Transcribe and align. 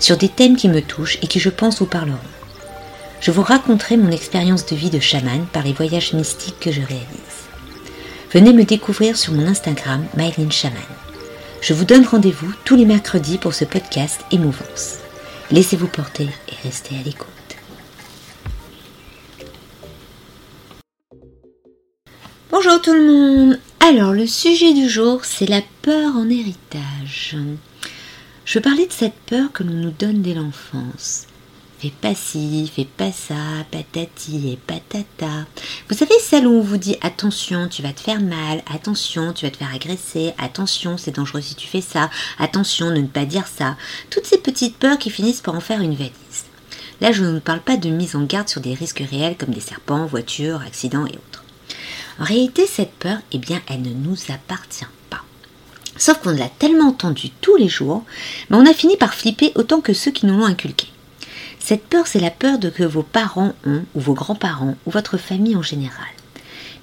sur 0.00 0.16
des 0.16 0.28
thèmes 0.28 0.56
qui 0.56 0.68
me 0.68 0.82
touchent 0.82 1.18
et 1.22 1.26
qui 1.26 1.38
je 1.38 1.50
pense 1.50 1.78
vous 1.78 1.86
parleront. 1.86 2.18
Je 3.20 3.30
vous 3.30 3.42
raconterai 3.42 3.96
mon 3.98 4.10
expérience 4.10 4.66
de 4.66 4.74
vie 4.74 4.90
de 4.90 4.98
chaman 4.98 5.46
par 5.52 5.62
les 5.62 5.74
voyages 5.74 6.14
mystiques 6.14 6.58
que 6.58 6.72
je 6.72 6.80
réalise. 6.80 7.46
Venez 8.32 8.52
me 8.52 8.64
découvrir 8.64 9.16
sur 9.16 9.34
mon 9.34 9.46
Instagram 9.46 10.04
Mylene 10.16 10.50
Chaman. 10.50 10.80
Je 11.60 11.74
vous 11.74 11.84
donne 11.84 12.06
rendez-vous 12.06 12.50
tous 12.64 12.76
les 12.76 12.86
mercredis 12.86 13.36
pour 13.36 13.52
ce 13.52 13.66
podcast 13.66 14.22
Émouvance. 14.30 14.98
Laissez-vous 15.50 15.88
porter 15.88 16.28
et 16.48 16.54
restez 16.66 16.94
à 16.96 17.02
l'écoute. 17.02 17.26
Bonjour 22.50 22.80
tout 22.80 22.94
le 22.94 23.06
monde 23.06 23.58
Alors 23.80 24.12
le 24.12 24.26
sujet 24.26 24.72
du 24.72 24.88
jour 24.88 25.24
c'est 25.24 25.48
la 25.48 25.60
peur 25.82 26.16
en 26.16 26.28
héritage. 26.30 27.36
Je 28.52 28.58
parler 28.58 28.84
de 28.84 28.92
cette 28.92 29.14
peur 29.26 29.52
que 29.52 29.62
l'on 29.62 29.74
nous 29.74 29.92
donne 29.92 30.22
dès 30.22 30.34
l'enfance. 30.34 31.26
Fais 31.78 31.92
pas 32.00 32.16
ci, 32.16 32.68
fais 32.74 32.84
pas 32.84 33.12
ça, 33.12 33.36
patati 33.70 34.50
et 34.50 34.56
patata. 34.56 35.46
Vous 35.88 35.96
savez 35.96 36.16
celle 36.20 36.48
où 36.48 36.54
on 36.54 36.60
vous 36.60 36.76
dit 36.76 36.96
attention, 37.00 37.68
tu 37.68 37.80
vas 37.80 37.92
te 37.92 38.00
faire 38.00 38.20
mal, 38.20 38.60
attention, 38.68 39.32
tu 39.32 39.44
vas 39.44 39.52
te 39.52 39.58
faire 39.58 39.72
agresser, 39.72 40.34
attention, 40.36 40.98
c'est 40.98 41.14
dangereux 41.14 41.42
si 41.42 41.54
tu 41.54 41.68
fais 41.68 41.80
ça, 41.80 42.10
attention, 42.40 42.90
ne 42.90 43.02
pas 43.02 43.24
dire 43.24 43.46
ça. 43.46 43.76
Toutes 44.10 44.26
ces 44.26 44.38
petites 44.38 44.78
peurs 44.78 44.98
qui 44.98 45.10
finissent 45.10 45.42
par 45.42 45.54
en 45.54 45.60
faire 45.60 45.80
une 45.80 45.94
valise. 45.94 46.46
Là, 47.00 47.12
je 47.12 47.22
ne 47.22 47.38
parle 47.38 47.60
pas 47.60 47.76
de 47.76 47.88
mise 47.88 48.16
en 48.16 48.24
garde 48.24 48.48
sur 48.48 48.60
des 48.60 48.74
risques 48.74 49.04
réels 49.08 49.36
comme 49.36 49.54
des 49.54 49.60
serpents, 49.60 50.06
voitures, 50.06 50.62
accidents 50.66 51.06
et 51.06 51.14
autres. 51.14 51.44
En 52.18 52.24
réalité, 52.24 52.66
cette 52.66 52.94
peur, 52.94 53.18
eh 53.30 53.38
bien, 53.38 53.62
elle 53.68 53.82
ne 53.82 53.94
nous 53.94 54.16
appartient. 54.28 54.86
Sauf 56.00 56.16
qu'on 56.20 56.30
l'a 56.30 56.48
tellement 56.48 56.88
entendu 56.88 57.28
tous 57.42 57.56
les 57.56 57.68
jours, 57.68 58.04
mais 58.48 58.56
on 58.56 58.64
a 58.64 58.72
fini 58.72 58.96
par 58.96 59.12
flipper 59.12 59.52
autant 59.54 59.82
que 59.82 59.92
ceux 59.92 60.10
qui 60.10 60.24
nous 60.24 60.38
l'ont 60.38 60.46
inculqué. 60.46 60.86
Cette 61.58 61.84
peur, 61.84 62.06
c'est 62.06 62.20
la 62.20 62.30
peur 62.30 62.58
que 62.58 62.84
vos 62.84 63.02
parents 63.02 63.52
ont, 63.66 63.82
ou 63.94 64.00
vos 64.00 64.14
grands-parents, 64.14 64.76
ou 64.86 64.90
votre 64.90 65.18
famille 65.18 65.56
en 65.56 65.62
général. 65.62 66.08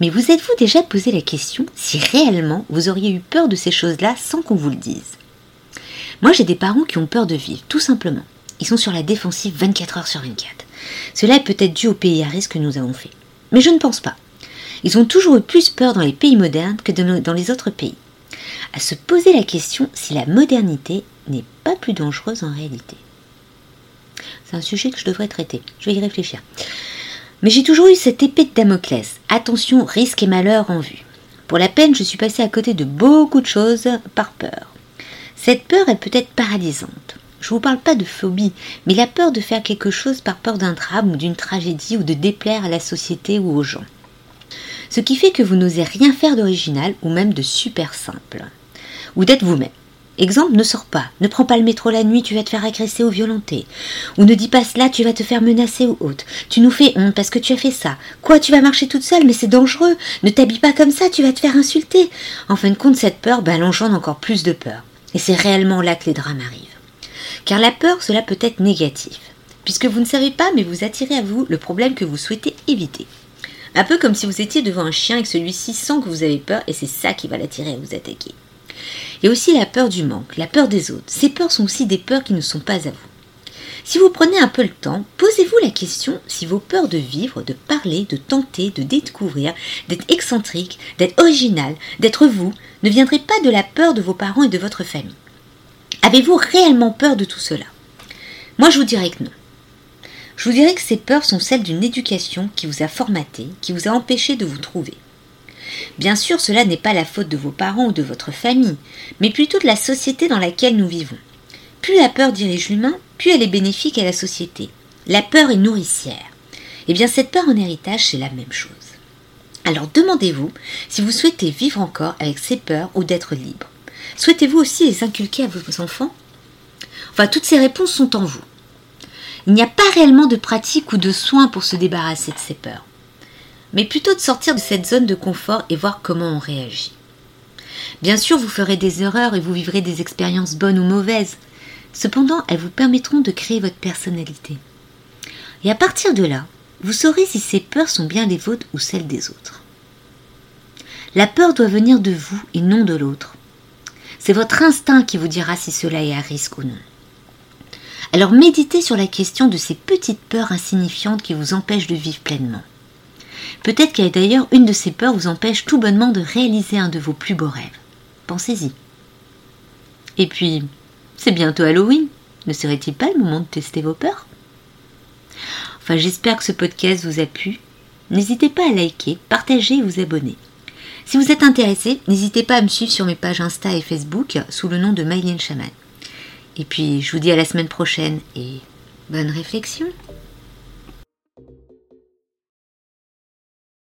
Mais 0.00 0.10
vous 0.10 0.32
êtes-vous 0.32 0.56
déjà 0.58 0.82
posé 0.82 1.12
la 1.12 1.20
question 1.20 1.64
si 1.76 1.98
réellement 1.98 2.66
vous 2.68 2.88
auriez 2.88 3.12
eu 3.12 3.20
peur 3.20 3.46
de 3.46 3.54
ces 3.54 3.70
choses-là 3.70 4.16
sans 4.18 4.42
qu'on 4.42 4.56
vous 4.56 4.70
le 4.70 4.74
dise? 4.74 5.12
Moi, 6.20 6.32
j'ai 6.32 6.42
des 6.42 6.56
parents 6.56 6.82
qui 6.82 6.98
ont 6.98 7.06
peur 7.06 7.28
de 7.28 7.36
vivre, 7.36 7.62
tout 7.68 7.78
simplement. 7.78 8.24
Ils 8.58 8.66
sont 8.66 8.76
sur 8.76 8.90
la 8.90 9.04
défensive 9.04 9.54
24 9.56 9.98
heures 9.98 10.08
sur 10.08 10.22
24. 10.22 10.48
Cela 11.14 11.36
est 11.36 11.44
peut-être 11.44 11.74
dû 11.74 11.86
au 11.86 11.94
pays 11.94 12.24
à 12.24 12.28
risque 12.28 12.54
que 12.54 12.58
nous 12.58 12.78
avons 12.78 12.92
fait. 12.92 13.10
Mais 13.52 13.60
je 13.60 13.70
ne 13.70 13.78
pense 13.78 14.00
pas. 14.00 14.16
Ils 14.82 14.98
ont 14.98 15.04
toujours 15.04 15.36
eu 15.36 15.40
plus 15.40 15.70
peur 15.70 15.92
dans 15.94 16.00
les 16.00 16.12
pays 16.12 16.34
modernes 16.34 16.78
que 16.82 16.90
dans 16.90 17.32
les 17.32 17.50
autres 17.52 17.70
pays 17.70 17.94
à 18.72 18.80
se 18.80 18.94
poser 18.94 19.32
la 19.32 19.44
question 19.44 19.88
si 19.92 20.14
la 20.14 20.26
modernité 20.26 21.04
n'est 21.28 21.44
pas 21.62 21.76
plus 21.76 21.92
dangereuse 21.92 22.42
en 22.42 22.52
réalité. 22.52 22.96
C'est 24.44 24.56
un 24.56 24.60
sujet 24.60 24.90
que 24.90 24.98
je 24.98 25.04
devrais 25.04 25.28
traiter, 25.28 25.62
je 25.78 25.90
vais 25.90 25.96
y 25.96 26.00
réfléchir. 26.00 26.40
Mais 27.42 27.50
j'ai 27.50 27.62
toujours 27.62 27.88
eu 27.88 27.94
cette 27.94 28.22
épée 28.22 28.44
de 28.44 28.54
Damoclès. 28.54 29.20
Attention, 29.28 29.84
risque 29.84 30.22
et 30.22 30.26
malheur 30.26 30.70
en 30.70 30.80
vue. 30.80 31.04
Pour 31.46 31.58
la 31.58 31.68
peine, 31.68 31.94
je 31.94 32.02
suis 32.02 32.16
passée 32.16 32.42
à 32.42 32.48
côté 32.48 32.72
de 32.72 32.84
beaucoup 32.84 33.40
de 33.40 33.46
choses 33.46 33.88
par 34.14 34.32
peur. 34.32 34.72
Cette 35.36 35.64
peur 35.64 35.88
est 35.88 35.96
peut-être 35.96 36.28
paralysante. 36.28 37.16
Je 37.40 37.48
ne 37.48 37.56
vous 37.56 37.60
parle 37.60 37.78
pas 37.78 37.94
de 37.94 38.04
phobie, 38.04 38.52
mais 38.86 38.94
la 38.94 39.06
peur 39.06 39.30
de 39.30 39.42
faire 39.42 39.62
quelque 39.62 39.90
chose 39.90 40.22
par 40.22 40.36
peur 40.36 40.56
d'un 40.56 40.72
drame 40.72 41.12
ou 41.12 41.16
d'une 41.16 41.36
tragédie 41.36 41.98
ou 41.98 42.02
de 42.02 42.14
déplaire 42.14 42.64
à 42.64 42.70
la 42.70 42.80
société 42.80 43.38
ou 43.38 43.54
aux 43.54 43.62
gens 43.62 43.84
ce 44.94 45.00
qui 45.00 45.16
fait 45.16 45.32
que 45.32 45.42
vous 45.42 45.56
n'osez 45.56 45.82
rien 45.82 46.12
faire 46.12 46.36
d'original 46.36 46.94
ou 47.02 47.08
même 47.08 47.34
de 47.34 47.42
super 47.42 47.94
simple. 47.94 48.44
Ou 49.16 49.24
d'être 49.24 49.42
vous-même. 49.42 49.70
Exemple, 50.18 50.52
ne 50.52 50.62
sors 50.62 50.84
pas, 50.84 51.06
ne 51.20 51.26
prends 51.26 51.44
pas 51.44 51.56
le 51.56 51.64
métro 51.64 51.90
la 51.90 52.04
nuit, 52.04 52.22
tu 52.22 52.36
vas 52.36 52.44
te 52.44 52.50
faire 52.50 52.64
agresser 52.64 53.02
ou 53.02 53.08
violenter. 53.08 53.66
Ou 54.18 54.24
ne 54.24 54.34
dis 54.34 54.46
pas 54.46 54.62
cela, 54.62 54.88
tu 54.88 55.02
vas 55.02 55.12
te 55.12 55.24
faire 55.24 55.42
menacer 55.42 55.86
ou 55.86 55.96
autre. 55.98 56.24
Tu 56.48 56.60
nous 56.60 56.70
fais 56.70 56.92
honte 56.94 57.12
parce 57.12 57.30
que 57.30 57.40
tu 57.40 57.52
as 57.52 57.56
fait 57.56 57.72
ça. 57.72 57.96
Quoi, 58.22 58.38
tu 58.38 58.52
vas 58.52 58.60
marcher 58.60 58.86
toute 58.86 59.02
seule, 59.02 59.26
mais 59.26 59.32
c'est 59.32 59.48
dangereux. 59.48 59.96
Ne 60.22 60.30
t'habille 60.30 60.60
pas 60.60 60.72
comme 60.72 60.92
ça, 60.92 61.10
tu 61.10 61.24
vas 61.24 61.32
te 61.32 61.40
faire 61.40 61.56
insulter. 61.56 62.08
En 62.48 62.54
fin 62.54 62.70
de 62.70 62.76
compte, 62.76 62.94
cette 62.94 63.18
peur, 63.18 63.42
ben, 63.42 63.56
elle 63.56 63.64
engendre 63.64 63.96
encore 63.96 64.20
plus 64.20 64.44
de 64.44 64.52
peur. 64.52 64.84
Et 65.12 65.18
c'est 65.18 65.34
réellement 65.34 65.82
là 65.82 65.96
que 65.96 66.06
les 66.06 66.14
drames 66.14 66.38
arrivent. 66.46 66.60
Car 67.46 67.58
la 67.58 67.72
peur, 67.72 68.00
cela 68.00 68.22
peut 68.22 68.38
être 68.40 68.60
négatif. 68.60 69.18
Puisque 69.64 69.86
vous 69.86 69.98
ne 69.98 70.04
savez 70.04 70.30
pas, 70.30 70.52
mais 70.54 70.62
vous 70.62 70.84
attirez 70.84 71.16
à 71.16 71.22
vous 71.22 71.46
le 71.48 71.58
problème 71.58 71.94
que 71.94 72.04
vous 72.04 72.16
souhaitez 72.16 72.54
éviter. 72.68 73.08
Un 73.74 73.84
peu 73.84 73.98
comme 73.98 74.14
si 74.14 74.26
vous 74.26 74.40
étiez 74.40 74.62
devant 74.62 74.84
un 74.84 74.92
chien 74.92 75.18
et 75.18 75.22
que 75.22 75.28
celui-ci 75.28 75.74
sent 75.74 75.94
que 76.02 76.08
vous 76.08 76.22
avez 76.22 76.38
peur 76.38 76.62
et 76.66 76.72
c'est 76.72 76.86
ça 76.86 77.12
qui 77.12 77.26
va 77.26 77.38
l'attirer 77.38 77.72
à 77.72 77.76
vous 77.76 77.94
attaquer. 77.94 78.32
Il 79.22 79.26
y 79.26 79.28
a 79.28 79.32
aussi 79.32 79.56
la 79.56 79.66
peur 79.66 79.88
du 79.88 80.04
manque, 80.04 80.36
la 80.36 80.46
peur 80.46 80.68
des 80.68 80.90
autres. 80.90 81.02
Ces 81.06 81.28
peurs 81.28 81.50
sont 81.50 81.64
aussi 81.64 81.86
des 81.86 81.98
peurs 81.98 82.22
qui 82.22 82.34
ne 82.34 82.40
sont 82.40 82.60
pas 82.60 82.74
à 82.74 82.90
vous. 82.90 83.08
Si 83.86 83.98
vous 83.98 84.08
prenez 84.10 84.38
un 84.38 84.48
peu 84.48 84.62
le 84.62 84.70
temps, 84.70 85.04
posez-vous 85.18 85.58
la 85.62 85.70
question 85.70 86.20
si 86.26 86.46
vos 86.46 86.58
peurs 86.58 86.88
de 86.88 86.96
vivre, 86.96 87.42
de 87.42 87.52
parler, 87.52 88.06
de 88.08 88.16
tenter, 88.16 88.70
de 88.70 88.82
découvrir, 88.82 89.52
d'être 89.88 90.10
excentrique, 90.10 90.78
d'être 90.98 91.20
original, 91.20 91.74
d'être 92.00 92.26
vous, 92.26 92.54
ne 92.82 92.90
viendraient 92.90 93.18
pas 93.18 93.38
de 93.44 93.50
la 93.50 93.62
peur 93.62 93.92
de 93.92 94.00
vos 94.00 94.14
parents 94.14 94.44
et 94.44 94.48
de 94.48 94.58
votre 94.58 94.84
famille. 94.84 95.14
Avez-vous 96.02 96.36
réellement 96.36 96.92
peur 96.92 97.16
de 97.16 97.24
tout 97.24 97.40
cela? 97.40 97.66
Moi 98.58 98.70
je 98.70 98.78
vous 98.78 98.84
dirais 98.84 99.10
que 99.10 99.24
non. 99.24 99.30
Je 100.36 100.48
vous 100.48 100.54
dirais 100.54 100.74
que 100.74 100.80
ces 100.80 100.96
peurs 100.96 101.24
sont 101.24 101.38
celles 101.38 101.62
d'une 101.62 101.84
éducation 101.84 102.50
qui 102.56 102.66
vous 102.66 102.82
a 102.82 102.88
formaté, 102.88 103.48
qui 103.60 103.72
vous 103.72 103.88
a 103.88 103.92
empêché 103.92 104.36
de 104.36 104.44
vous 104.44 104.58
trouver. 104.58 104.94
Bien 105.98 106.16
sûr, 106.16 106.40
cela 106.40 106.64
n'est 106.64 106.76
pas 106.76 106.92
la 106.92 107.04
faute 107.04 107.28
de 107.28 107.36
vos 107.36 107.50
parents 107.50 107.86
ou 107.86 107.92
de 107.92 108.02
votre 108.02 108.32
famille, 108.32 108.76
mais 109.20 109.30
plutôt 109.30 109.58
de 109.58 109.66
la 109.66 109.76
société 109.76 110.28
dans 110.28 110.38
laquelle 110.38 110.76
nous 110.76 110.88
vivons. 110.88 111.16
Plus 111.82 111.96
la 111.96 112.08
peur 112.08 112.32
dirige 112.32 112.68
l'humain, 112.68 112.94
plus 113.18 113.30
elle 113.30 113.42
est 113.42 113.46
bénéfique 113.46 113.98
à 113.98 114.04
la 114.04 114.12
société. 114.12 114.70
La 115.06 115.22
peur 115.22 115.50
est 115.50 115.56
nourricière. 115.56 116.30
Eh 116.88 116.92
bien 116.92 117.06
cette 117.06 117.30
peur 117.30 117.44
en 117.48 117.56
héritage, 117.56 118.06
c'est 118.06 118.18
la 118.18 118.30
même 118.30 118.52
chose. 118.52 118.68
Alors 119.64 119.88
demandez-vous 119.92 120.52
si 120.88 121.00
vous 121.00 121.10
souhaitez 121.10 121.50
vivre 121.50 121.80
encore 121.80 122.16
avec 122.20 122.38
ces 122.38 122.56
peurs 122.56 122.90
ou 122.94 123.04
d'être 123.04 123.34
libre. 123.34 123.66
Souhaitez-vous 124.16 124.58
aussi 124.58 124.86
les 124.86 125.02
inculquer 125.02 125.44
à 125.44 125.46
vos 125.46 125.80
enfants? 125.80 126.14
Enfin, 127.12 127.26
toutes 127.26 127.44
ces 127.44 127.58
réponses 127.58 127.92
sont 127.92 128.16
en 128.16 128.24
vous. 128.24 128.42
Il 129.46 129.52
n'y 129.52 129.62
a 129.62 129.66
pas 129.66 129.82
réellement 129.94 130.26
de 130.26 130.36
pratique 130.36 130.92
ou 130.92 130.96
de 130.96 131.12
soins 131.12 131.48
pour 131.48 131.64
se 131.64 131.76
débarrasser 131.76 132.32
de 132.32 132.38
ces 132.38 132.54
peurs, 132.54 132.84
mais 133.74 133.84
plutôt 133.84 134.14
de 134.14 134.20
sortir 134.20 134.54
de 134.54 134.60
cette 134.60 134.86
zone 134.86 135.04
de 135.04 135.14
confort 135.14 135.64
et 135.68 135.76
voir 135.76 136.00
comment 136.02 136.36
on 136.36 136.38
réagit. 136.38 136.92
Bien 138.00 138.16
sûr, 138.16 138.38
vous 138.38 138.48
ferez 138.48 138.76
des 138.76 139.02
erreurs 139.02 139.34
et 139.34 139.40
vous 139.40 139.52
vivrez 139.52 139.82
des 139.82 140.00
expériences 140.00 140.54
bonnes 140.54 140.78
ou 140.78 140.84
mauvaises. 140.84 141.36
Cependant, 141.92 142.42
elles 142.48 142.58
vous 142.58 142.70
permettront 142.70 143.20
de 143.20 143.30
créer 143.30 143.60
votre 143.60 143.76
personnalité. 143.76 144.56
Et 145.62 145.70
à 145.70 145.74
partir 145.74 146.14
de 146.14 146.24
là, 146.24 146.46
vous 146.82 146.92
saurez 146.92 147.26
si 147.26 147.38
ces 147.38 147.60
peurs 147.60 147.88
sont 147.88 148.06
bien 148.06 148.26
les 148.26 148.36
vôtres 148.36 148.66
ou 148.72 148.78
celles 148.78 149.06
des 149.06 149.30
autres. 149.30 149.62
La 151.14 151.26
peur 151.26 151.54
doit 151.54 151.68
venir 151.68 152.00
de 152.00 152.10
vous 152.10 152.42
et 152.54 152.60
non 152.60 152.84
de 152.84 152.94
l'autre. 152.94 153.34
C'est 154.18 154.32
votre 154.32 154.62
instinct 154.62 155.02
qui 155.02 155.16
vous 155.16 155.28
dira 155.28 155.54
si 155.54 155.70
cela 155.70 156.02
est 156.02 156.14
à 156.14 156.20
risque 156.20 156.58
ou 156.58 156.62
non. 156.62 156.78
Alors 158.14 158.30
méditez 158.30 158.80
sur 158.80 158.96
la 158.96 159.08
question 159.08 159.48
de 159.48 159.56
ces 159.56 159.74
petites 159.74 160.20
peurs 160.20 160.52
insignifiantes 160.52 161.20
qui 161.20 161.34
vous 161.34 161.52
empêchent 161.52 161.88
de 161.88 161.96
vivre 161.96 162.20
pleinement. 162.20 162.62
Peut-être 163.64 163.92
qu'elle 163.92 164.12
d'ailleurs 164.12 164.46
une 164.52 164.66
de 164.66 164.72
ces 164.72 164.92
peurs 164.92 165.14
vous 165.14 165.26
empêche 165.26 165.64
tout 165.64 165.80
bonnement 165.80 166.12
de 166.12 166.20
réaliser 166.20 166.78
un 166.78 166.88
de 166.88 167.00
vos 167.00 167.12
plus 167.12 167.34
beaux 167.34 167.48
rêves. 167.48 167.76
Pensez-y. 168.28 168.70
Et 170.16 170.28
puis, 170.28 170.62
c'est 171.16 171.32
bientôt 171.32 171.64
Halloween. 171.64 172.06
Ne 172.46 172.52
serait-il 172.52 172.94
pas 172.94 173.10
le 173.12 173.18
moment 173.18 173.40
de 173.40 173.46
tester 173.46 173.82
vos 173.82 173.94
peurs? 173.94 174.28
Enfin, 175.78 175.96
j'espère 175.96 176.36
que 176.36 176.44
ce 176.44 176.52
podcast 176.52 177.04
vous 177.04 177.18
a 177.18 177.26
plu. 177.26 177.58
N'hésitez 178.12 178.48
pas 178.48 178.70
à 178.70 178.72
liker, 178.72 179.18
partager 179.28 179.78
et 179.78 179.82
vous 179.82 179.98
abonner. 179.98 180.36
Si 181.04 181.16
vous 181.16 181.32
êtes 181.32 181.42
intéressé, 181.42 182.00
n'hésitez 182.06 182.44
pas 182.44 182.58
à 182.58 182.62
me 182.62 182.68
suivre 182.68 182.92
sur 182.92 183.06
mes 183.06 183.16
pages 183.16 183.40
Insta 183.40 183.74
et 183.74 183.82
Facebook 183.82 184.38
sous 184.50 184.68
le 184.68 184.78
nom 184.78 184.92
de 184.92 185.02
Mylène 185.02 185.40
Chaman. 185.40 185.66
Et 186.56 186.64
puis, 186.64 187.02
je 187.02 187.12
vous 187.12 187.18
dis 187.18 187.30
à 187.30 187.36
la 187.36 187.44
semaine 187.44 187.68
prochaine 187.68 188.20
et 188.36 188.60
bonne 189.10 189.30
réflexion. 189.30 189.86